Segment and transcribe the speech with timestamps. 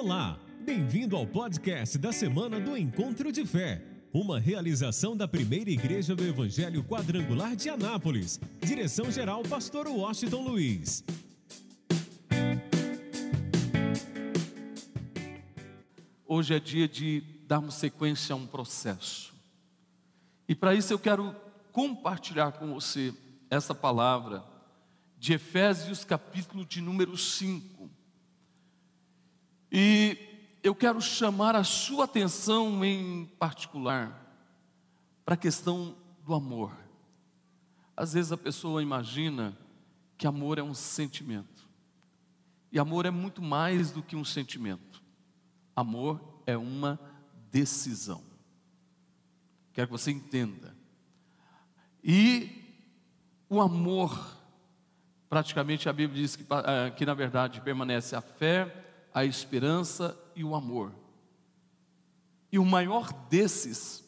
[0.00, 3.82] Olá, bem-vindo ao podcast da semana do Encontro de Fé,
[4.12, 8.38] uma realização da primeira igreja do Evangelho Quadrangular de Anápolis.
[8.60, 11.04] Direção-geral, Pastor Washington Luiz.
[16.24, 19.34] Hoje é dia de darmos sequência a um processo.
[20.48, 21.34] E para isso eu quero
[21.72, 23.12] compartilhar com você
[23.50, 24.44] essa palavra
[25.18, 27.77] de Efésios, capítulo de número 5.
[29.70, 30.16] E
[30.62, 34.26] eu quero chamar a sua atenção em particular
[35.24, 35.94] para a questão
[36.24, 36.72] do amor.
[37.96, 39.56] Às vezes a pessoa imagina
[40.16, 41.68] que amor é um sentimento.
[42.70, 45.02] E amor é muito mais do que um sentimento.
[45.74, 46.98] Amor é uma
[47.50, 48.22] decisão.
[49.72, 50.76] Quero que você entenda.
[52.02, 52.50] E
[53.48, 54.36] o amor,
[55.28, 58.87] praticamente a Bíblia diz que, eh, que na verdade permanece a fé,
[59.18, 60.92] a esperança e o amor.
[62.52, 64.04] E o maior desses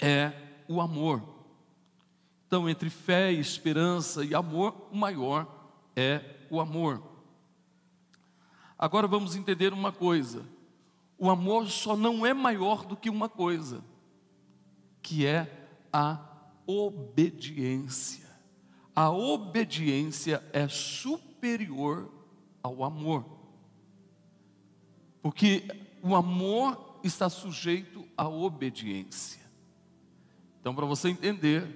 [0.00, 0.32] é
[0.68, 1.20] o amor.
[2.46, 5.48] Então, entre fé, esperança e amor, o maior
[5.96, 7.02] é o amor.
[8.78, 10.46] Agora vamos entender uma coisa:
[11.18, 13.82] o amor só não é maior do que uma coisa,
[15.02, 16.20] que é a
[16.64, 18.24] obediência.
[18.94, 22.08] A obediência é superior
[22.62, 23.34] ao amor.
[25.24, 25.64] Porque
[26.02, 29.40] o amor está sujeito à obediência.
[30.60, 31.66] Então, para você entender,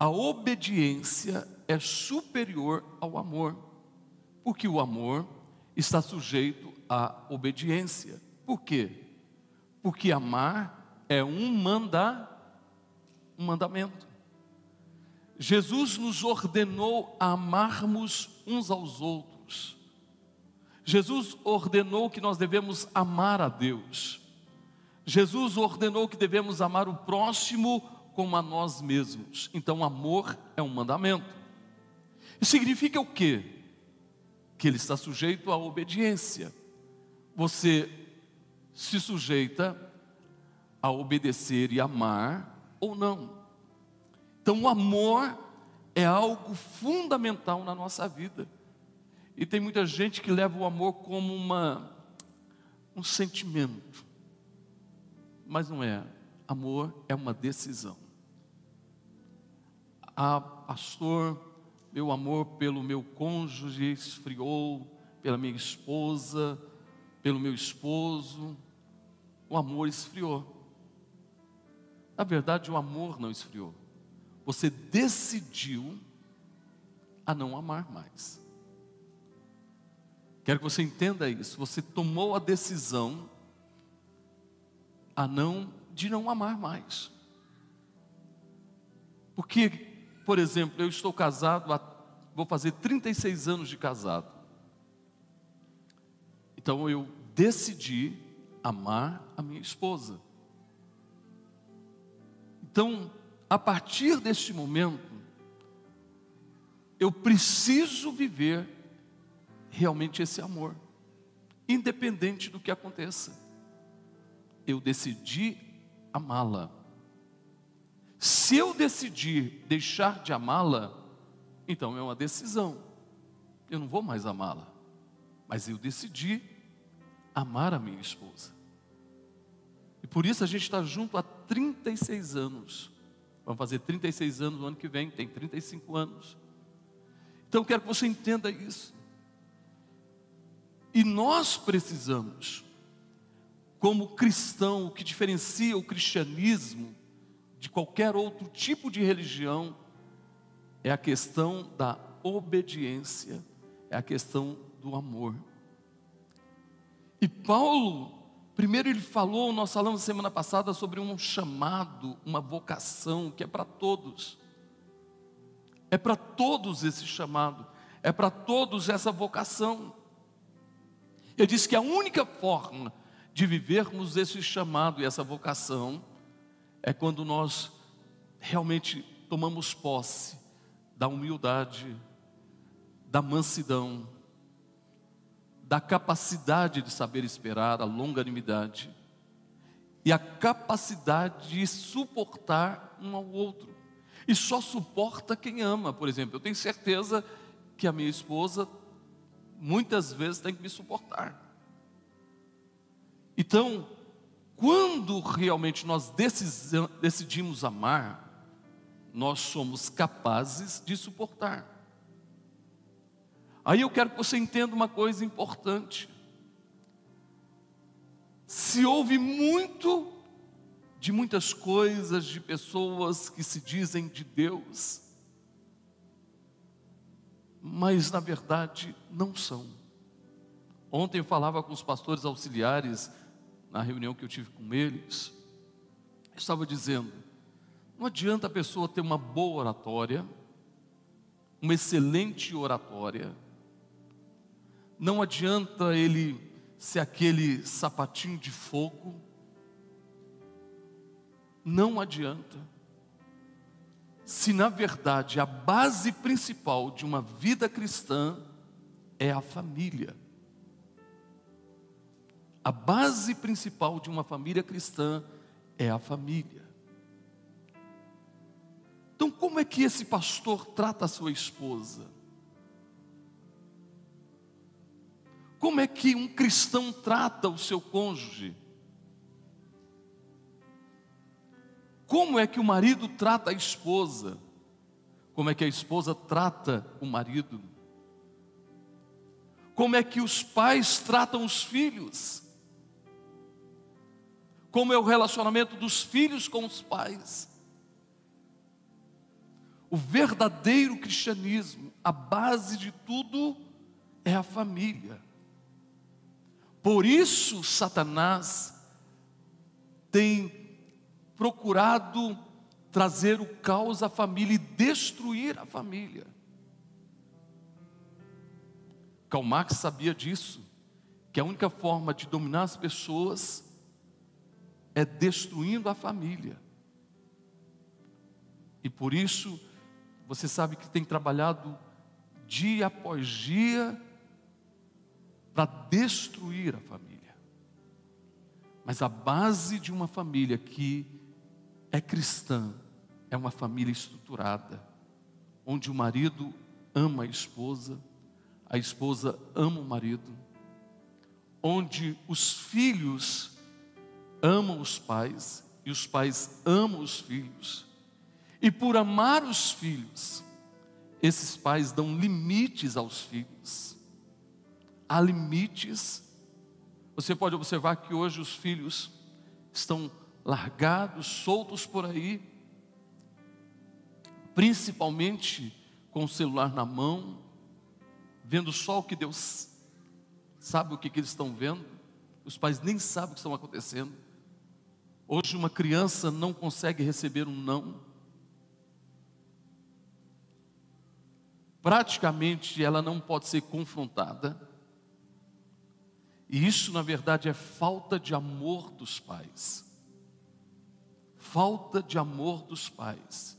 [0.00, 3.54] a obediência é superior ao amor,
[4.42, 5.28] porque o amor
[5.76, 8.22] está sujeito à obediência.
[8.46, 9.04] Por quê?
[9.82, 12.26] Porque amar é um manda,
[13.38, 14.08] um mandamento.
[15.38, 19.76] Jesus nos ordenou a amarmos uns aos outros.
[20.88, 24.20] Jesus ordenou que nós devemos amar a Deus.
[25.04, 27.80] Jesus ordenou que devemos amar o próximo
[28.14, 29.50] como a nós mesmos.
[29.52, 31.26] Então, amor é um mandamento.
[32.40, 33.44] Isso significa o quê?
[34.56, 36.54] Que ele está sujeito à obediência.
[37.34, 37.90] Você
[38.72, 39.76] se sujeita
[40.80, 43.28] a obedecer e amar ou não.
[44.40, 45.36] Então, o amor
[45.96, 48.46] é algo fundamental na nossa vida.
[49.36, 51.92] E tem muita gente que leva o amor como uma,
[52.94, 54.04] um sentimento.
[55.46, 56.02] Mas não é.
[56.48, 57.96] Amor é uma decisão.
[60.16, 61.38] Ah, pastor,
[61.92, 66.58] meu amor pelo meu cônjuge esfriou, pela minha esposa,
[67.22, 68.56] pelo meu esposo.
[69.50, 70.56] O amor esfriou.
[72.16, 73.74] Na verdade, o amor não esfriou.
[74.46, 75.98] Você decidiu
[77.26, 78.45] a não amar mais.
[80.46, 81.58] Quero que você entenda isso.
[81.58, 83.28] Você tomou a decisão
[85.16, 87.10] a não de não amar mais.
[89.34, 89.68] Porque,
[90.24, 91.80] por exemplo, eu estou casado, há,
[92.32, 94.32] vou fazer 36 anos de casado.
[96.56, 98.16] Então eu decidi
[98.62, 100.20] amar a minha esposa.
[102.62, 103.10] Então,
[103.50, 105.12] a partir deste momento,
[107.00, 108.75] eu preciso viver
[109.76, 110.74] realmente esse amor,
[111.68, 113.38] independente do que aconteça.
[114.66, 115.58] Eu decidi
[116.12, 116.70] amá-la.
[118.18, 120.96] Se eu decidir deixar de amá-la,
[121.68, 122.82] então é uma decisão.
[123.70, 124.66] Eu não vou mais amá-la,
[125.46, 126.42] mas eu decidi
[127.34, 128.52] amar a minha esposa.
[130.02, 132.90] E por isso a gente está junto há 36 anos.
[133.44, 136.36] Vamos fazer 36 anos no ano que vem, tem 35 anos.
[137.46, 138.95] Então quero que você entenda isso.
[140.96, 142.64] E nós precisamos,
[143.78, 146.96] como cristão, o que diferencia o cristianismo
[147.60, 149.76] de qualquer outro tipo de religião
[150.82, 153.44] é a questão da obediência,
[153.90, 155.34] é a questão do amor.
[157.20, 158.10] E Paulo,
[158.54, 163.66] primeiro ele falou, nós falamos semana passada sobre um chamado, uma vocação que é para
[163.66, 164.38] todos.
[165.90, 167.66] É para todos esse chamado,
[168.02, 169.92] é para todos essa vocação.
[171.36, 172.92] Ele disse que a única forma
[173.32, 176.02] de vivermos esse chamado e essa vocação
[176.82, 177.70] é quando nós
[178.38, 180.38] realmente tomamos posse
[180.96, 181.94] da humildade,
[183.06, 184.08] da mansidão,
[185.62, 188.90] da capacidade de saber esperar, a longanimidade
[190.04, 193.74] e a capacidade de suportar um ao outro.
[194.26, 196.36] E só suporta quem ama, por exemplo.
[196.36, 197.24] Eu tenho certeza
[197.76, 198.68] que a minha esposa
[199.60, 201.42] muitas vezes tem que me suportar.
[203.36, 203.86] Então,
[204.56, 206.12] quando realmente nós
[207.00, 208.26] decidimos amar,
[209.12, 211.66] nós somos capazes de suportar.
[213.64, 216.08] Aí eu quero que você entenda uma coisa importante.
[218.46, 220.12] Se ouve muito
[221.00, 225.02] de muitas coisas, de pessoas que se dizem de Deus,
[227.68, 229.66] mas na verdade não são.
[230.90, 233.10] Ontem eu falava com os pastores auxiliares,
[233.72, 235.32] na reunião que eu tive com eles,
[236.30, 237.12] eu estava dizendo:
[237.98, 240.24] não adianta a pessoa ter uma boa oratória,
[241.60, 243.36] uma excelente oratória,
[244.96, 246.40] não adianta ele
[246.78, 249.20] ser aquele sapatinho de fogo,
[251.64, 252.56] não adianta
[254.26, 258.36] se na verdade a base principal de uma vida cristã
[259.20, 260.16] é a família.
[262.62, 265.22] A base principal de uma família cristã
[265.78, 266.66] é a família.
[269.14, 272.10] Então, como é que esse pastor trata a sua esposa?
[275.60, 278.54] Como é que um cristão trata o seu cônjuge?
[282.06, 284.38] Como é que o marido trata a esposa?
[285.34, 287.60] Como é que a esposa trata o marido?
[289.74, 292.42] Como é que os pais tratam os filhos?
[294.70, 297.48] Como é o relacionamento dos filhos com os pais?
[299.90, 303.56] O verdadeiro cristianismo, a base de tudo
[304.24, 305.20] é a família.
[306.82, 308.74] Por isso, Satanás
[310.10, 310.65] tem
[311.36, 312.36] procurado
[312.90, 316.26] trazer o caos à família e destruir a família.
[319.28, 320.60] Karl Marx sabia disso,
[321.32, 323.64] que a única forma de dominar as pessoas
[324.94, 326.58] é destruindo a família.
[328.82, 329.60] E por isso,
[330.26, 331.76] você sabe que tem trabalhado
[332.46, 334.00] dia após dia
[335.52, 337.36] para destruir a família.
[338.84, 341.15] Mas a base de uma família que
[341.96, 342.74] é cristã,
[343.30, 344.82] é uma família estruturada,
[345.64, 346.52] onde o marido
[346.94, 347.98] ama a esposa,
[348.68, 350.36] a esposa ama o marido,
[351.62, 353.56] onde os filhos
[354.42, 357.86] amam os pais e os pais amam os filhos,
[358.60, 360.44] e por amar os filhos,
[361.22, 363.96] esses pais dão limites aos filhos,
[365.08, 366.22] há limites.
[367.14, 369.10] Você pode observar que hoje os filhos
[369.72, 370.10] estão
[370.46, 372.40] largados, soltos por aí,
[374.54, 375.76] principalmente
[376.12, 377.42] com o celular na mão,
[378.44, 379.68] vendo só o que Deus
[380.60, 381.84] sabe o que, que eles estão vendo,
[382.44, 384.12] os pais nem sabem o que está acontecendo.
[385.26, 388.00] Hoje uma criança não consegue receber um não.
[391.82, 394.56] Praticamente ela não pode ser confrontada.
[396.48, 399.85] E isso, na verdade, é falta de amor dos pais
[401.52, 403.56] falta de amor dos pais.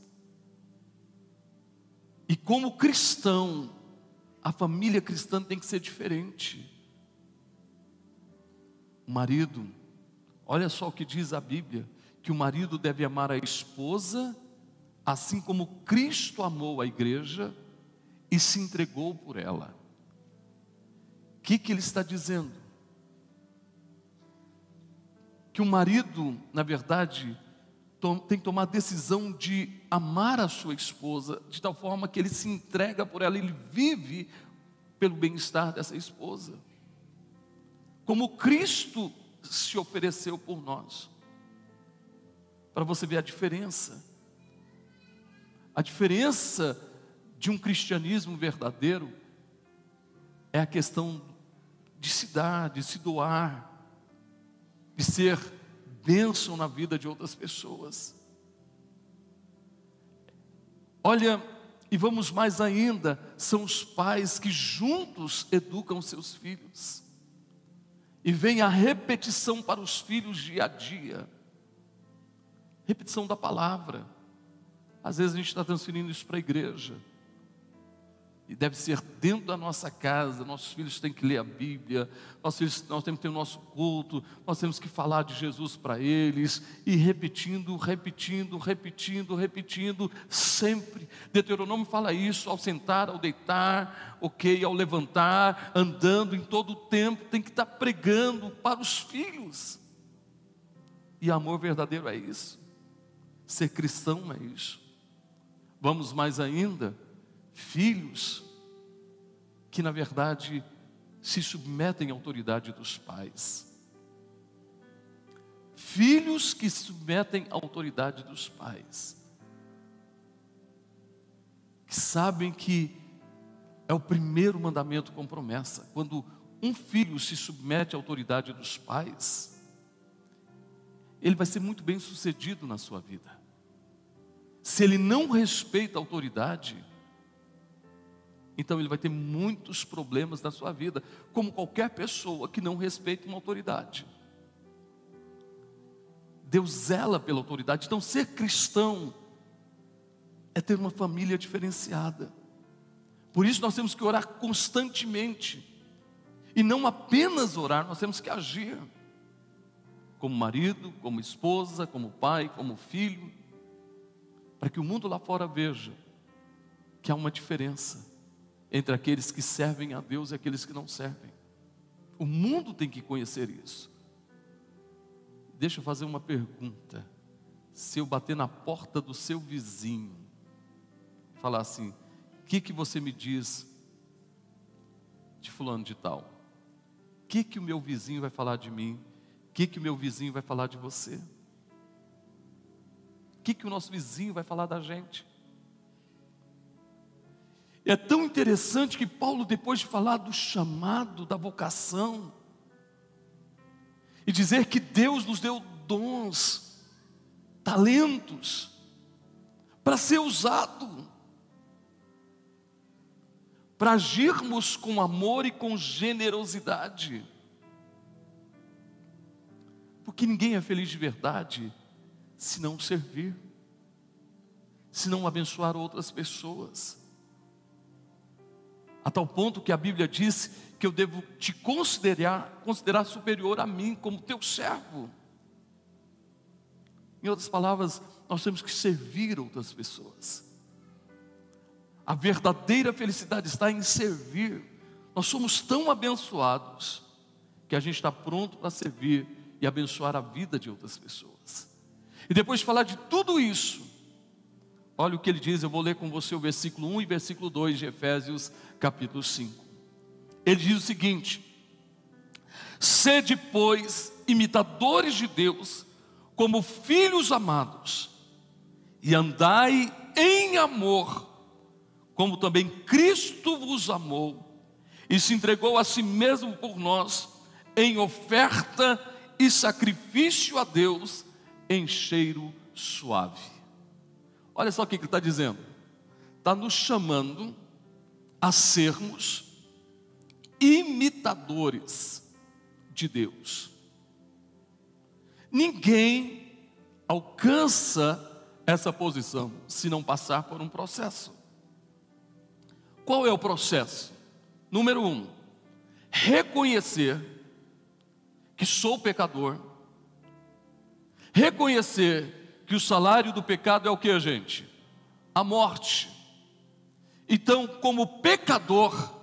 [2.28, 3.70] E como cristão,
[4.42, 6.70] a família cristã tem que ser diferente.
[9.06, 9.66] O marido,
[10.46, 11.88] olha só o que diz a Bíblia:
[12.22, 14.36] que o marido deve amar a esposa,
[15.04, 17.54] assim como Cristo amou a igreja
[18.30, 19.74] e se entregou por ela.
[21.38, 22.52] O que, que ele está dizendo?
[25.54, 27.36] Que o marido, na verdade,
[28.00, 32.28] tem que tomar a decisão de amar a sua esposa, de tal forma que ele
[32.28, 34.28] se entrega por ela, ele vive
[34.98, 36.54] pelo bem-estar dessa esposa.
[38.04, 39.12] Como Cristo
[39.42, 41.10] se ofereceu por nós.
[42.72, 44.04] Para você ver a diferença.
[45.74, 46.80] A diferença
[47.38, 49.12] de um cristianismo verdadeiro
[50.52, 51.20] é a questão
[52.00, 53.70] de se dar, de se doar,
[54.96, 55.38] de ser
[56.08, 58.14] bênção na vida de outras pessoas.
[61.04, 61.42] Olha,
[61.90, 67.02] e vamos mais ainda, são os pais que juntos educam seus filhos.
[68.24, 71.28] E vem a repetição para os filhos dia a dia.
[72.86, 74.06] Repetição da palavra.
[75.04, 76.96] Às vezes a gente está transferindo isso para a igreja
[78.48, 80.42] e deve ser dentro da nossa casa.
[80.42, 82.08] Nossos filhos têm que ler a Bíblia,
[82.42, 85.76] nossos filhos, nós temos que ter o nosso culto, nós temos que falar de Jesus
[85.76, 94.16] para eles, e repetindo, repetindo, repetindo, repetindo, sempre, Deuteronômio fala isso ao sentar, ao deitar,
[94.20, 99.78] ok, ao levantar, andando em todo o tempo, tem que estar pregando para os filhos.
[101.20, 102.58] E amor verdadeiro é isso.
[103.46, 104.80] Ser cristão é isso.
[105.80, 106.96] Vamos mais ainda,
[107.58, 108.44] filhos
[109.68, 110.64] que na verdade
[111.20, 113.66] se submetem à autoridade dos pais.
[115.74, 119.16] Filhos que se submetem à autoridade dos pais.
[121.86, 122.96] Que sabem que
[123.88, 125.90] é o primeiro mandamento com promessa.
[125.92, 126.24] Quando
[126.62, 129.60] um filho se submete à autoridade dos pais,
[131.20, 133.36] ele vai ser muito bem sucedido na sua vida.
[134.62, 136.84] Se ele não respeita a autoridade,
[138.58, 141.00] então ele vai ter muitos problemas na sua vida,
[141.32, 144.04] como qualquer pessoa que não respeita uma autoridade.
[146.42, 149.14] Deus zela pela autoridade, então ser cristão
[150.56, 152.32] é ter uma família diferenciada.
[153.32, 155.64] Por isso nós temos que orar constantemente.
[156.56, 158.76] E não apenas orar, nós temos que agir.
[160.18, 163.30] Como marido, como esposa, como pai, como filho,
[164.58, 165.92] para que o mundo lá fora veja
[167.00, 168.17] que há uma diferença
[168.70, 171.32] entre aqueles que servem a Deus e aqueles que não servem.
[172.18, 173.90] O mundo tem que conhecer isso.
[175.58, 177.04] Deixa eu fazer uma pergunta.
[177.72, 180.16] Se eu bater na porta do seu vizinho,
[181.36, 181.90] falar assim:
[182.42, 183.66] o que, que você me diz
[185.40, 186.32] de fulano de tal?
[187.24, 189.00] O que, que o meu vizinho vai falar de mim?
[189.50, 191.16] O que, que o meu vizinho vai falar de você?
[193.38, 195.26] O que, que o nosso vizinho vai falar da gente?
[197.88, 202.30] É tão interessante que Paulo, depois de falar do chamado, da vocação,
[204.26, 206.84] e dizer que Deus nos deu dons,
[207.64, 208.72] talentos,
[209.82, 211.08] para ser usado,
[213.78, 217.26] para agirmos com amor e com generosidade,
[220.04, 221.72] porque ninguém é feliz de verdade
[222.36, 223.34] se não servir,
[224.92, 227.07] se não abençoar outras pessoas
[229.08, 233.66] a tal ponto que a Bíblia diz que eu devo te considerar, considerar superior a
[233.66, 235.08] mim como teu servo.
[237.22, 240.44] Em outras palavras, nós temos que servir outras pessoas.
[242.06, 244.62] A verdadeira felicidade está em servir.
[245.16, 247.02] Nós somos tão abençoados
[247.66, 249.26] que a gente está pronto para servir
[249.58, 251.66] e abençoar a vida de outras pessoas.
[252.28, 253.87] E depois de falar de tudo isso,
[255.00, 257.48] Olha o que ele diz, eu vou ler com você o versículo 1 e versículo
[257.48, 258.50] 2 de Efésios,
[258.80, 259.64] capítulo 5.
[260.44, 261.40] Ele diz o seguinte:
[262.80, 265.86] Sede, pois, imitadores de Deus,
[266.34, 268.10] como filhos amados,
[269.00, 271.30] e andai em amor,
[272.12, 274.44] como também Cristo vos amou
[275.08, 277.28] e se entregou a si mesmo por nós,
[277.76, 279.00] em oferta
[279.38, 281.24] e sacrifício a Deus,
[281.68, 283.57] em cheiro suave.
[284.58, 285.56] Olha só o que ele está dizendo.
[286.38, 287.54] Está nos chamando
[288.40, 289.44] a sermos
[290.60, 292.28] imitadores
[292.90, 293.70] de Deus.
[295.48, 296.58] Ninguém
[297.06, 301.32] alcança essa posição se não passar por um processo.
[303.04, 304.12] Qual é o processo?
[304.72, 305.28] Número um,
[306.10, 307.24] reconhecer
[308.56, 309.56] que sou pecador,
[311.32, 312.37] reconhecer
[312.68, 314.68] que o salário do pecado é o que, gente?
[315.34, 316.10] A morte.
[317.26, 319.14] Então, como pecador,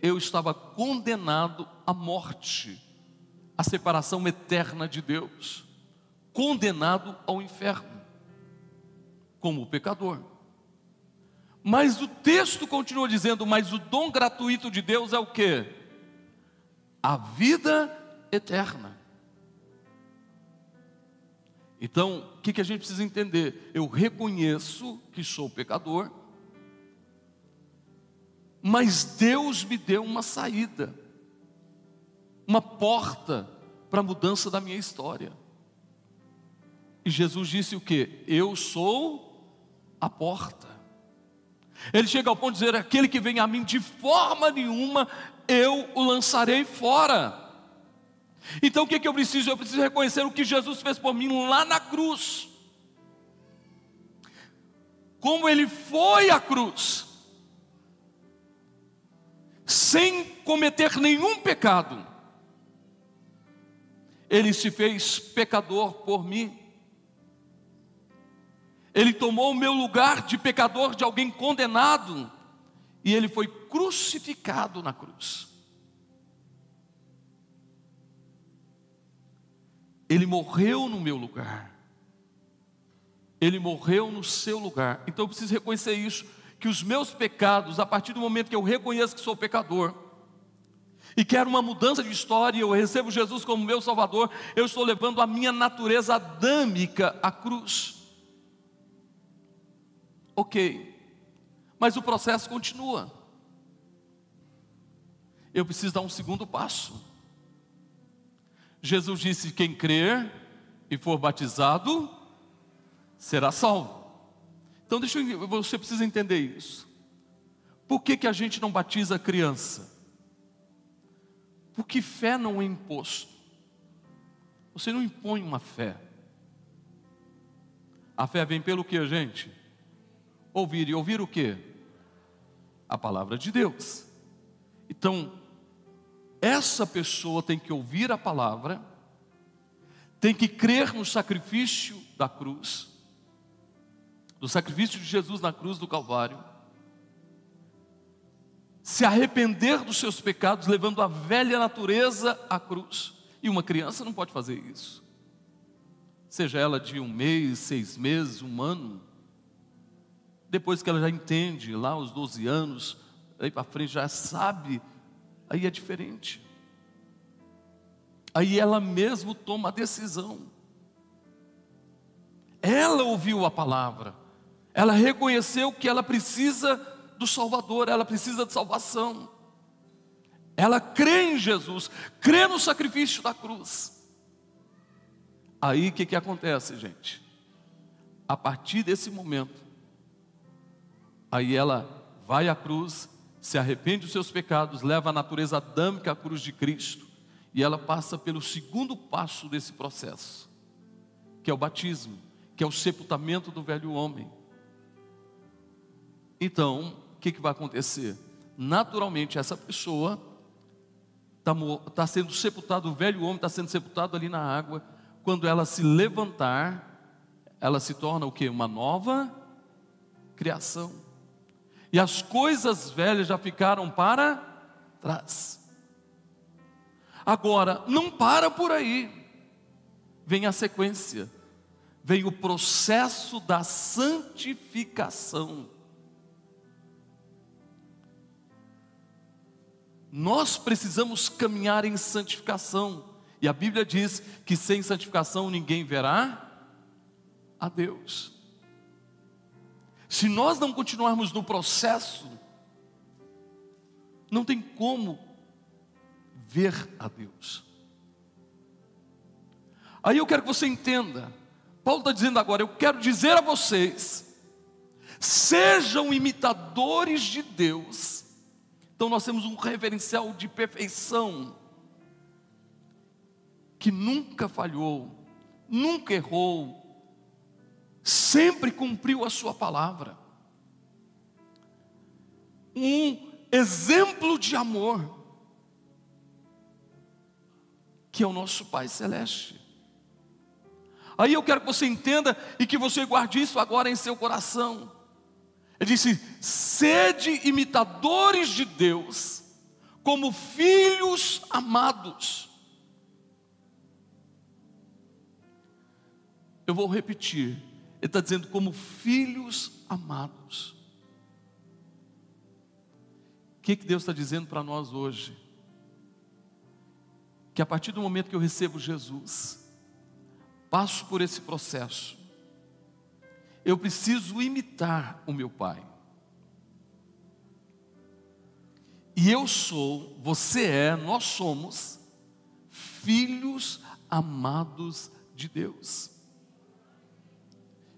[0.00, 2.80] eu estava condenado à morte,
[3.58, 5.64] à separação eterna de Deus,
[6.32, 7.90] condenado ao inferno,
[9.40, 10.20] como pecador.
[11.64, 15.66] Mas o texto continua dizendo: mas o dom gratuito de Deus é o que?
[17.02, 17.92] A vida
[18.30, 18.96] eterna.
[21.80, 23.70] Então, o que, que a gente precisa entender?
[23.74, 26.10] Eu reconheço que sou pecador,
[28.62, 30.94] mas Deus me deu uma saída,
[32.46, 33.48] uma porta
[33.90, 35.32] para a mudança da minha história.
[37.04, 38.24] E Jesus disse o que?
[38.26, 39.26] Eu sou
[40.00, 40.66] a porta.
[41.92, 45.06] Ele chega ao ponto de dizer: aquele que vem a mim de forma nenhuma,
[45.46, 47.45] eu o lançarei fora.
[48.62, 49.50] Então o que, que eu preciso?
[49.50, 52.48] Eu preciso reconhecer o que Jesus fez por mim lá na cruz.
[55.20, 57.06] Como ele foi à cruz,
[59.64, 62.06] sem cometer nenhum pecado,
[64.30, 66.56] ele se fez pecador por mim.
[68.94, 72.30] Ele tomou o meu lugar de pecador, de alguém condenado,
[73.04, 75.55] e ele foi crucificado na cruz.
[80.08, 81.74] Ele morreu no meu lugar.
[83.40, 85.02] Ele morreu no seu lugar.
[85.06, 86.24] Então eu preciso reconhecer isso,
[86.58, 89.94] que os meus pecados, a partir do momento que eu reconheço que sou pecador,
[91.16, 95.20] e quero uma mudança de história, eu recebo Jesus como meu Salvador, eu estou levando
[95.20, 97.96] a minha natureza adâmica à cruz.
[100.34, 100.94] Ok,
[101.78, 103.10] mas o processo continua.
[105.54, 107.05] Eu preciso dar um segundo passo.
[108.86, 110.30] Jesus disse: quem crer
[110.90, 112.08] e for batizado
[113.18, 114.06] será salvo.
[114.86, 116.86] Então, deixa eu, você precisa entender isso.
[117.88, 119.92] Por que, que a gente não batiza criança?
[121.74, 123.32] Porque fé não é imposto.
[124.72, 125.96] Você não impõe uma fé.
[128.16, 129.50] A fé vem pelo que, gente?
[130.52, 130.88] Ouvir.
[130.88, 131.56] E ouvir o que?
[132.88, 134.06] A palavra de Deus.
[134.88, 135.32] Então,
[136.46, 138.80] essa pessoa tem que ouvir a palavra,
[140.20, 142.88] tem que crer no sacrifício da cruz,
[144.38, 146.38] do sacrifício de Jesus na cruz do Calvário,
[148.82, 153.14] se arrepender dos seus pecados, levando a velha natureza à cruz.
[153.42, 155.02] E uma criança não pode fazer isso,
[156.28, 159.02] seja ela de um mês, seis meses, um ano,
[160.48, 162.96] depois que ela já entende, lá aos 12 anos,
[163.38, 164.80] aí para frente já sabe
[165.48, 166.44] aí é diferente.
[168.34, 170.40] Aí ela mesmo toma a decisão.
[172.60, 174.14] Ela ouviu a palavra,
[174.74, 176.76] ela reconheceu que ela precisa
[177.18, 179.30] do Salvador, ela precisa de salvação.
[180.56, 184.04] Ela crê em Jesus, crê no sacrifício da cruz.
[185.60, 187.22] Aí o que, que acontece, gente?
[188.28, 189.62] A partir desse momento,
[191.30, 191.88] aí ela
[192.26, 193.08] vai à cruz
[193.46, 197.06] se arrepende dos seus pecados, leva a natureza adâmica à cruz de Cristo,
[197.54, 200.50] e ela passa pelo segundo passo desse processo,
[201.44, 202.18] que é o batismo,
[202.56, 204.28] que é o sepultamento do velho homem.
[206.40, 208.18] Então, o que, que vai acontecer?
[208.58, 210.20] Naturalmente, essa pessoa
[211.38, 211.54] está
[211.94, 214.82] tá sendo sepultado, o velho homem está sendo sepultado ali na água.
[215.22, 217.00] Quando ela se levantar,
[217.60, 218.48] ela se torna o que?
[218.48, 219.32] Uma nova
[220.34, 221.05] criação
[221.96, 224.36] e as coisas velhas já ficaram para
[225.00, 225.66] trás.
[227.24, 229.10] Agora, não para por aí,
[230.26, 231.26] vem a sequência,
[232.04, 235.70] vem o processo da santificação.
[240.12, 243.06] Nós precisamos caminhar em santificação,
[243.40, 246.46] e a Bíblia diz que sem santificação ninguém verá
[247.58, 248.35] a Deus.
[250.08, 252.30] Se nós não continuarmos no processo,
[254.30, 255.18] não tem como
[256.46, 257.64] ver a Deus.
[260.02, 261.32] Aí eu quero que você entenda.
[261.82, 264.34] Paulo está dizendo agora: eu quero dizer a vocês,
[265.18, 268.24] sejam imitadores de Deus.
[268.94, 271.56] Então nós temos um referencial de perfeição,
[273.78, 275.10] que nunca falhou,
[275.68, 276.85] nunca errou,
[278.06, 280.16] sempre cumpriu a sua palavra.
[282.72, 285.18] Um exemplo de amor,
[288.12, 289.60] que é o nosso Pai Celeste.
[291.18, 294.92] Aí eu quero que você entenda e que você guarde isso agora em seu coração.
[295.80, 299.42] Ele disse: sede imitadores de Deus,
[300.04, 302.48] como filhos amados.
[306.68, 307.65] Eu vou repetir.
[308.00, 310.76] Ele está dizendo, como filhos amados.
[313.58, 315.36] O que, que Deus está dizendo para nós hoje?
[317.54, 319.66] Que a partir do momento que eu recebo Jesus,
[320.70, 322.16] passo por esse processo,
[323.64, 325.84] eu preciso imitar o meu Pai.
[329.16, 331.98] E eu sou, você é, nós somos
[332.70, 333.80] filhos
[334.10, 336.10] amados de Deus.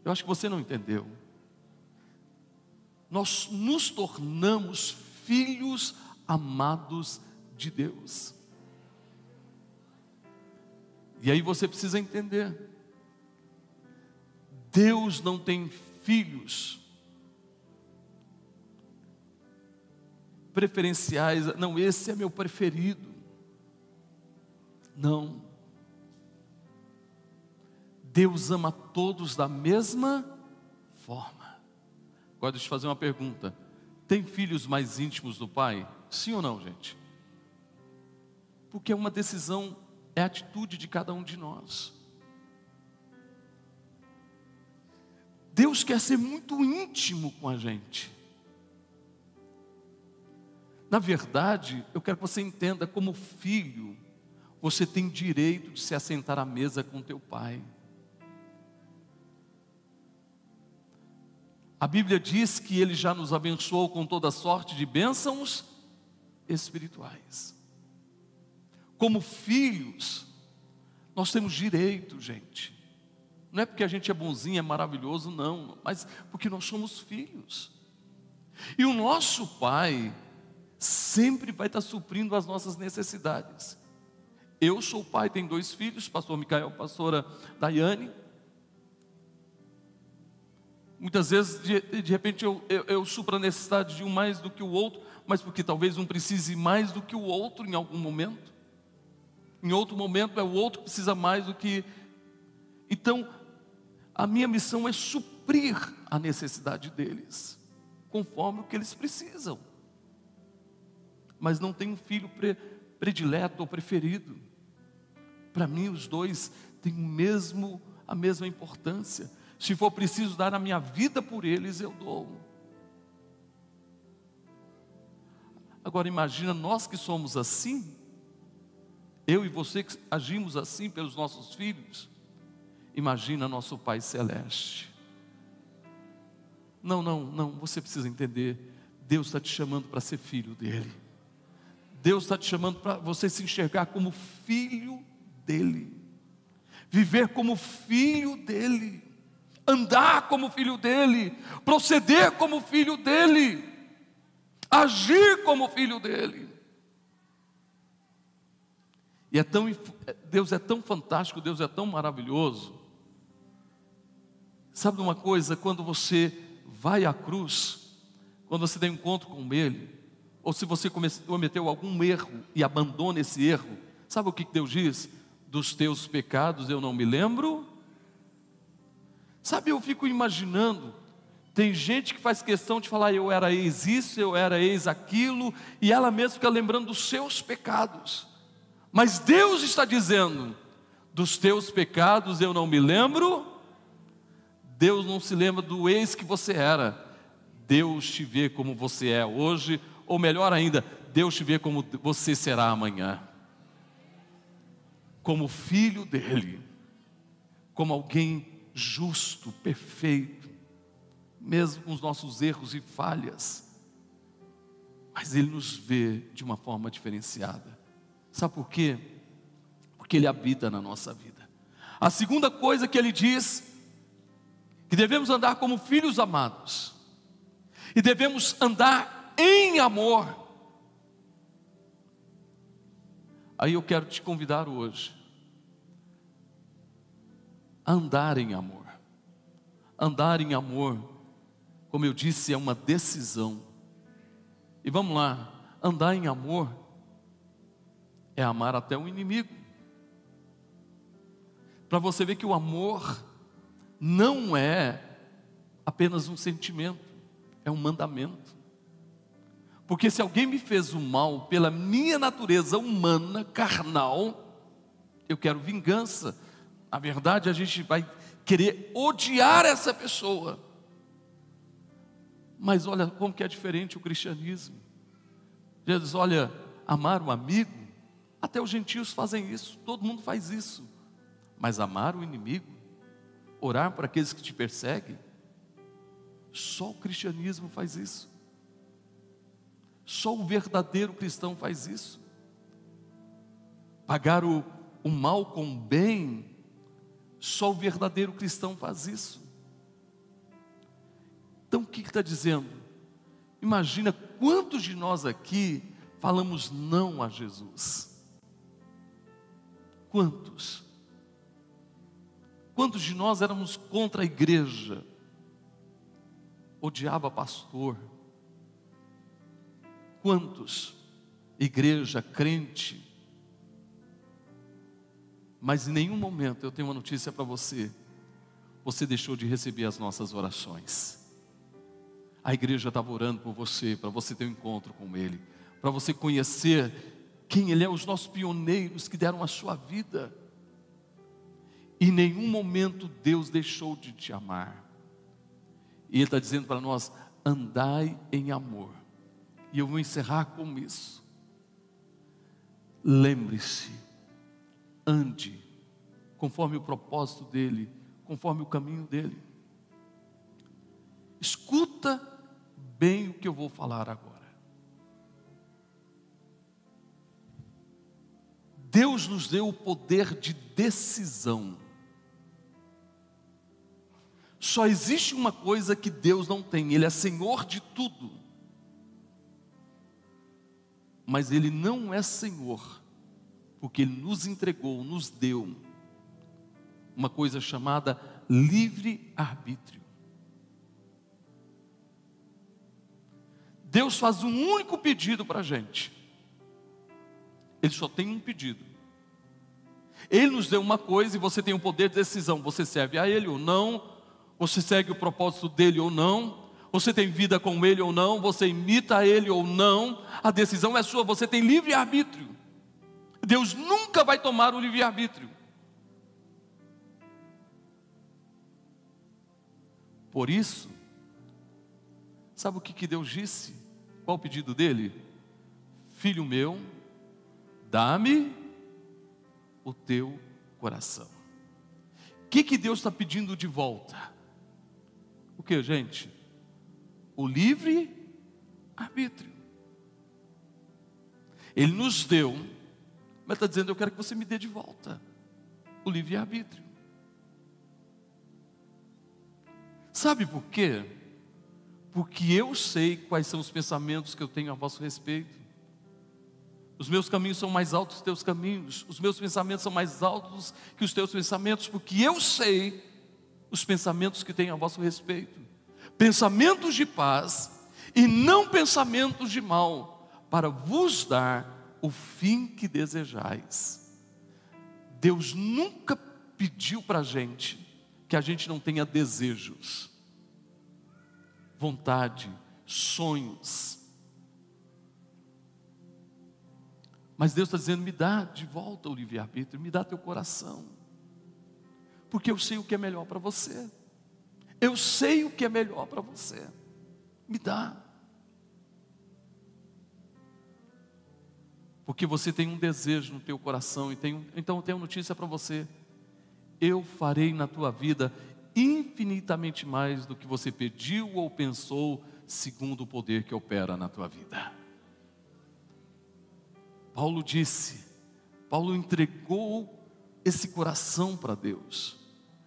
[0.08, 1.06] Eu acho que você não entendeu.
[3.10, 4.92] Nós nos tornamos
[5.26, 5.94] filhos
[6.26, 7.20] amados
[7.58, 8.34] de Deus.
[11.20, 12.70] E aí você precisa entender.
[14.72, 15.68] Deus não tem
[16.02, 16.80] filhos
[20.54, 23.14] preferenciais, não, esse é meu preferido.
[24.96, 25.47] Não.
[28.12, 30.24] Deus ama todos da mesma
[31.06, 31.58] forma.
[32.36, 33.54] Agora deixa eu fazer uma pergunta:
[34.06, 35.86] tem filhos mais íntimos do pai?
[36.10, 36.96] Sim ou não, gente?
[38.70, 39.76] Porque é uma decisão,
[40.14, 41.92] é atitude de cada um de nós.
[45.52, 48.16] Deus quer ser muito íntimo com a gente.
[50.90, 53.96] Na verdade, eu quero que você entenda como filho,
[54.62, 57.62] você tem direito de se assentar à mesa com teu pai.
[61.80, 65.64] A Bíblia diz que ele já nos abençoou com toda sorte de bênçãos
[66.48, 67.54] espirituais.
[68.96, 70.26] Como filhos,
[71.14, 72.76] nós temos direito, gente.
[73.52, 77.70] Não é porque a gente é bonzinho, é maravilhoso, não, mas porque nós somos filhos.
[78.76, 80.12] E o nosso pai
[80.78, 83.78] sempre vai estar suprindo as nossas necessidades.
[84.60, 87.24] Eu sou pai, tenho dois filhos, pastor Micael, pastora
[87.60, 88.10] Daiane.
[90.98, 94.50] Muitas vezes, de, de repente, eu, eu, eu supro a necessidade de um mais do
[94.50, 97.98] que o outro, mas porque talvez um precise mais do que o outro em algum
[97.98, 98.52] momento.
[99.62, 101.84] Em outro momento é o outro que precisa mais do que.
[102.90, 103.28] Então,
[104.14, 105.76] a minha missão é suprir
[106.10, 107.58] a necessidade deles,
[108.10, 109.58] conforme o que eles precisam.
[111.38, 112.54] Mas não tenho um filho pre,
[112.98, 114.36] predileto ou preferido.
[115.52, 116.50] Para mim, os dois
[116.82, 119.30] têm o mesmo, a mesma importância.
[119.58, 122.28] Se for preciso dar a minha vida por eles, eu dou.
[125.84, 127.96] Agora imagina nós que somos assim,
[129.26, 132.08] eu e você que agimos assim pelos nossos filhos.
[132.94, 134.92] Imagina nosso Pai celeste.
[136.82, 138.56] Não, não, não, você precisa entender.
[139.06, 140.92] Deus está te chamando para ser filho dele.
[142.02, 145.02] Deus está te chamando para você se enxergar como filho
[145.44, 145.92] dele,
[146.90, 149.07] viver como filho dele
[149.68, 153.62] andar como filho dele, proceder como filho dele,
[154.70, 156.48] agir como filho dele.
[159.30, 159.70] E é tão,
[160.30, 162.74] Deus é tão fantástico, Deus é tão maravilhoso.
[164.72, 166.32] Sabe uma coisa, quando você
[166.64, 167.94] vai à cruz,
[168.46, 169.98] quando você tem um encontro com Ele,
[170.42, 173.76] ou se você cometeu algum erro e abandona esse erro,
[174.08, 175.10] sabe o que Deus diz?
[175.46, 177.67] Dos teus pecados eu não me lembro
[179.42, 180.94] Sabe, eu fico imaginando,
[181.54, 185.52] tem gente que faz questão de falar, eu era ex isso, eu era ex aquilo,
[185.82, 188.28] e ela mesma fica lembrando dos seus pecados.
[188.92, 190.56] Mas Deus está dizendo:
[191.12, 193.44] dos teus pecados eu não me lembro.
[194.78, 197.04] Deus não se lembra do ex que você era.
[197.66, 202.36] Deus te vê como você é hoje, ou melhor ainda, Deus te vê como você
[202.36, 203.20] será amanhã.
[205.24, 206.62] Como filho dele,
[207.74, 210.48] como alguém justo, perfeito,
[211.40, 213.68] mesmo com os nossos erros e falhas,
[215.12, 217.76] mas Ele nos vê de uma forma diferenciada.
[218.30, 218.98] Sabe por quê?
[219.96, 221.48] Porque Ele habita na nossa vida.
[222.00, 223.64] A segunda coisa que Ele diz,
[224.88, 226.94] que devemos andar como filhos amados,
[227.96, 230.46] e devemos andar em amor.
[233.58, 235.17] Aí eu quero te convidar hoje
[237.88, 238.86] andar em amor.
[239.98, 240.98] Andar em amor,
[241.88, 243.62] como eu disse, é uma decisão.
[244.84, 245.50] E vamos lá,
[245.82, 246.70] andar em amor
[248.36, 249.48] é amar até o inimigo.
[251.88, 253.24] Para você ver que o amor
[253.98, 255.02] não é
[255.84, 257.00] apenas um sentimento,
[257.64, 258.54] é um mandamento.
[259.86, 264.44] Porque se alguém me fez o mal pela minha natureza humana, carnal,
[265.26, 266.36] eu quero vingança,
[266.90, 268.08] na verdade, a gente vai
[268.44, 270.58] querer odiar essa pessoa.
[272.58, 274.76] Mas olha como que é diferente o cristianismo.
[275.86, 276.50] Jesus, olha,
[276.86, 277.70] amar um amigo,
[278.40, 280.88] até os gentios fazem isso, todo mundo faz isso.
[281.58, 282.66] Mas amar o inimigo,
[283.60, 285.18] orar para aqueles que te perseguem,
[286.52, 288.30] só o cristianismo faz isso.
[290.04, 292.18] Só o verdadeiro cristão faz isso.
[294.06, 294.64] Pagar o,
[295.02, 296.57] o mal com o bem
[297.40, 299.40] só o verdadeiro cristão faz isso.
[301.66, 302.68] Então o que está dizendo?
[303.60, 305.82] Imagina quantos de nós aqui
[306.18, 308.24] falamos não a Jesus.
[310.08, 310.84] Quantos?
[312.74, 315.04] Quantos de nós éramos contra a igreja?
[316.80, 317.96] Odiava pastor?
[320.22, 320.94] Quantos?
[321.58, 323.07] Igreja, crente,
[325.60, 327.90] mas em nenhum momento eu tenho uma notícia para você.
[328.84, 331.18] você deixou de receber as nossas orações.
[332.42, 335.38] A igreja estava orando por você, para você ter um encontro com Ele,
[335.80, 336.90] para você conhecer
[337.48, 340.34] quem Ele é, os nossos pioneiros que deram a sua vida.
[342.00, 344.84] Em nenhum momento Deus deixou de te amar.
[346.08, 347.12] E Ele está dizendo para nós:
[347.44, 348.94] andai em amor.
[349.72, 351.22] E eu vou encerrar com isso.
[353.04, 353.90] Lembre-se,
[355.08, 355.58] ande
[356.36, 357.90] conforme o propósito dEle,
[358.24, 359.42] conforme o caminho dEle.
[361.40, 362.20] Escuta
[362.98, 364.38] bem o que eu vou falar agora.
[368.90, 371.76] Deus nos deu o poder de decisão.
[374.58, 378.30] Só existe uma coisa que Deus não tem, Ele é Senhor de tudo.
[381.24, 382.97] Mas Ele não é Senhor,
[383.80, 385.74] porque Ele nos entregou, nos deu
[387.16, 390.00] uma coisa chamada livre-arbítrio.
[393.84, 396.12] Deus faz um único pedido para a gente.
[397.82, 398.84] Ele só tem um pedido.
[400.30, 403.28] Ele nos deu uma coisa e você tem o poder de decisão: você serve a
[403.28, 404.02] Ele ou não,
[404.58, 408.66] você segue o propósito dele ou não, você tem vida com Ele ou não, você
[408.66, 412.57] imita Ele ou não, a decisão é sua, você tem livre-arbítrio.
[413.48, 415.48] Deus nunca vai tomar o livre-arbítrio.
[420.30, 420.90] Por isso,
[422.54, 423.74] sabe o que, que Deus disse?
[424.26, 425.10] Qual o pedido dele?
[426.18, 426.78] Filho meu,
[427.90, 428.54] dá-me
[429.82, 430.38] o teu
[430.78, 431.30] coração.
[432.44, 434.30] O que, que Deus está pedindo de volta?
[435.56, 436.30] O que, gente?
[437.34, 438.14] O livre
[438.94, 439.50] arbítrio.
[441.74, 442.54] Ele nos deu,
[443.48, 445.18] mas está dizendo: Eu quero que você me dê de volta
[446.04, 446.84] o livre arbítrio.
[450.12, 451.04] Sabe por quê?
[452.12, 455.56] Porque eu sei quais são os pensamentos que eu tenho a vosso respeito.
[456.98, 460.22] Os meus caminhos são mais altos que os teus caminhos, os meus pensamentos são mais
[460.22, 463.02] altos que os teus pensamentos, porque eu sei
[463.70, 465.58] os pensamentos que tenho a vosso respeito.
[466.18, 474.12] Pensamentos de paz e não pensamentos de mal, para vos dar o fim que desejais.
[475.20, 477.86] Deus nunca pediu para a gente
[478.28, 480.10] que a gente não tenha desejos,
[481.78, 482.50] vontade,
[482.84, 483.98] sonhos,
[487.38, 490.84] Mas Deus está dizendo: me dá de volta o livre-arbítrio, me dá teu coração,
[492.28, 493.88] porque eu sei o que é melhor para você,
[494.80, 496.66] eu sei o que é melhor para você,
[497.48, 497.96] me dá.
[502.08, 505.44] Porque você tem um desejo no teu coração, e tem, então eu tenho notícia para
[505.44, 505.86] você:
[506.80, 508.32] eu farei na tua vida
[508.74, 514.26] infinitamente mais do que você pediu ou pensou, segundo o poder que opera na tua
[514.26, 514.72] vida.
[517.12, 518.06] Paulo disse,
[518.70, 519.86] Paulo entregou
[520.42, 522.16] esse coração para Deus,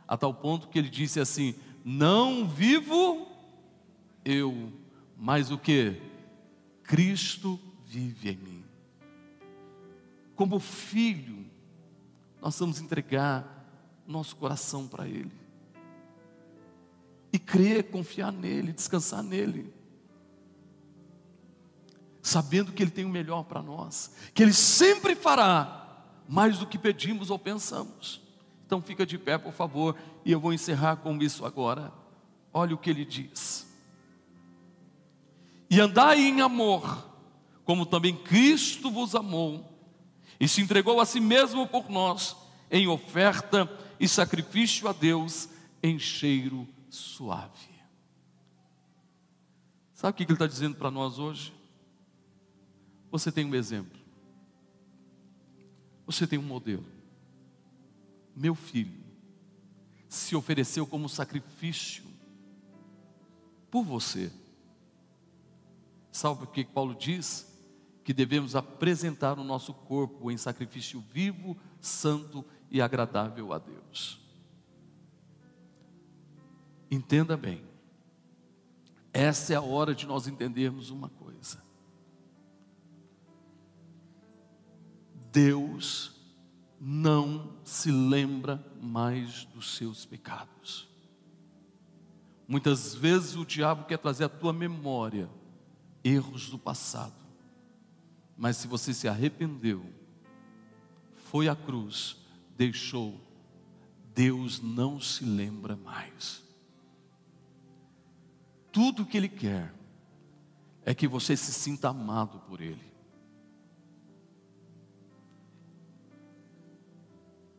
[0.07, 3.27] a tal ponto que ele disse assim: Não vivo
[4.23, 4.71] eu,
[5.17, 5.99] mas o que?
[6.83, 8.50] Cristo vive em mim.
[10.41, 11.45] Como filho,
[12.41, 13.63] nós vamos entregar
[14.07, 15.31] nosso coração para Ele,
[17.31, 19.71] e crer, confiar nele, descansar nele
[22.23, 26.79] sabendo que Ele tem o melhor para nós, que Ele sempre fará mais do que
[26.79, 28.19] pedimos ou pensamos.
[28.65, 31.93] Então fica de pé, por favor, e eu vou encerrar com isso agora.
[32.51, 33.67] Olha o que ele diz.
[35.69, 37.07] E andai em amor,
[37.63, 39.70] como também Cristo vos amou,
[40.41, 42.35] e se entregou a si mesmo por nós,
[42.71, 45.47] em oferta e sacrifício a Deus,
[45.83, 47.69] em cheiro suave.
[49.93, 51.53] Sabe o que ele está dizendo para nós hoje?
[53.11, 54.01] Você tem um exemplo.
[56.07, 56.87] Você tem um modelo.
[58.35, 58.99] Meu filho
[60.09, 62.03] se ofereceu como sacrifício
[63.69, 64.33] por você.
[66.11, 67.50] Sabe o que Paulo diz?
[68.03, 74.19] Que devemos apresentar o nosso corpo em sacrifício vivo, santo e agradável a Deus.
[76.89, 77.63] Entenda bem,
[79.13, 81.61] essa é a hora de nós entendermos uma coisa.
[85.31, 86.19] Deus
[86.79, 90.89] não se lembra mais dos seus pecados.
[92.47, 95.29] Muitas vezes o diabo quer trazer à tua memória
[96.03, 97.20] erros do passado,
[98.37, 99.85] mas se você se arrependeu,
[101.31, 102.17] foi à cruz,
[102.57, 103.19] deixou,
[104.13, 106.43] Deus não se lembra mais.
[108.71, 109.73] Tudo que Ele quer
[110.83, 112.91] é que você se sinta amado por Ele.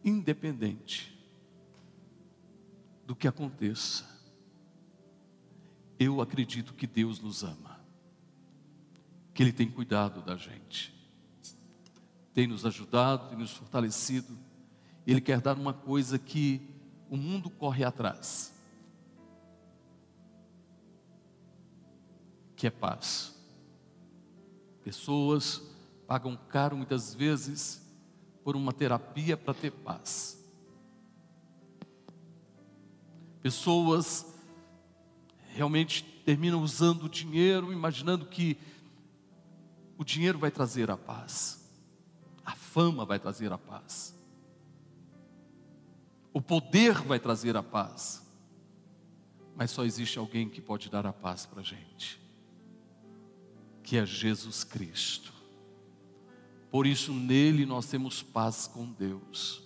[0.05, 1.17] Independente
[3.07, 4.13] do que aconteça,
[5.99, 7.72] eu acredito que Deus nos ama,
[9.35, 10.95] que Ele tem cuidado da gente,
[12.35, 14.39] tem nos ajudado, tem nos fortalecido,
[15.07, 16.61] Ele quer dar uma coisa que
[17.09, 18.55] o mundo corre atrás,
[22.57, 23.35] que é paz.
[24.85, 25.63] Pessoas
[26.07, 27.83] pagam caro muitas vezes
[28.45, 30.39] por uma terapia para ter paz.
[33.41, 34.27] Pessoas
[35.49, 38.57] realmente terminam usando o dinheiro, imaginando que
[39.99, 41.71] o dinheiro vai trazer a paz,
[42.45, 44.15] a fama vai trazer a paz,
[46.33, 48.23] o poder vai trazer a paz,
[49.55, 52.21] mas só existe alguém que pode dar a paz para a gente,
[53.83, 55.33] que é Jesus Cristo.
[56.71, 59.63] Por isso, nele nós temos paz com Deus,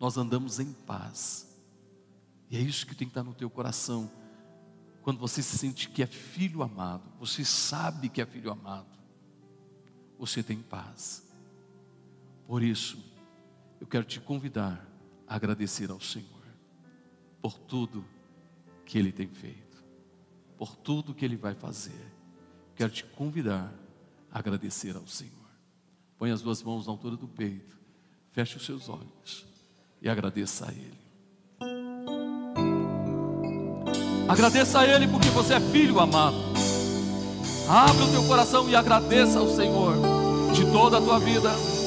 [0.00, 1.46] nós andamos em paz,
[2.50, 4.10] e é isso que tem que estar no teu coração.
[5.02, 8.99] Quando você se sente que é filho amado, você sabe que é filho amado,
[10.20, 11.26] você tem paz.
[12.46, 13.02] Por isso,
[13.80, 14.86] eu quero te convidar
[15.26, 16.28] a agradecer ao Senhor
[17.40, 18.04] por tudo
[18.84, 19.82] que Ele tem feito,
[20.58, 22.12] por tudo que Ele vai fazer.
[22.76, 23.72] Quero te convidar
[24.30, 25.32] a agradecer ao Senhor.
[26.18, 27.78] Põe as duas mãos na altura do peito,
[28.30, 29.46] feche os seus olhos
[30.02, 31.00] e agradeça a Ele.
[34.28, 36.36] Agradeça a Ele porque você é filho amado.
[37.66, 40.09] Abre o teu coração e agradeça ao Senhor
[40.60, 41.79] de toda a tua vida.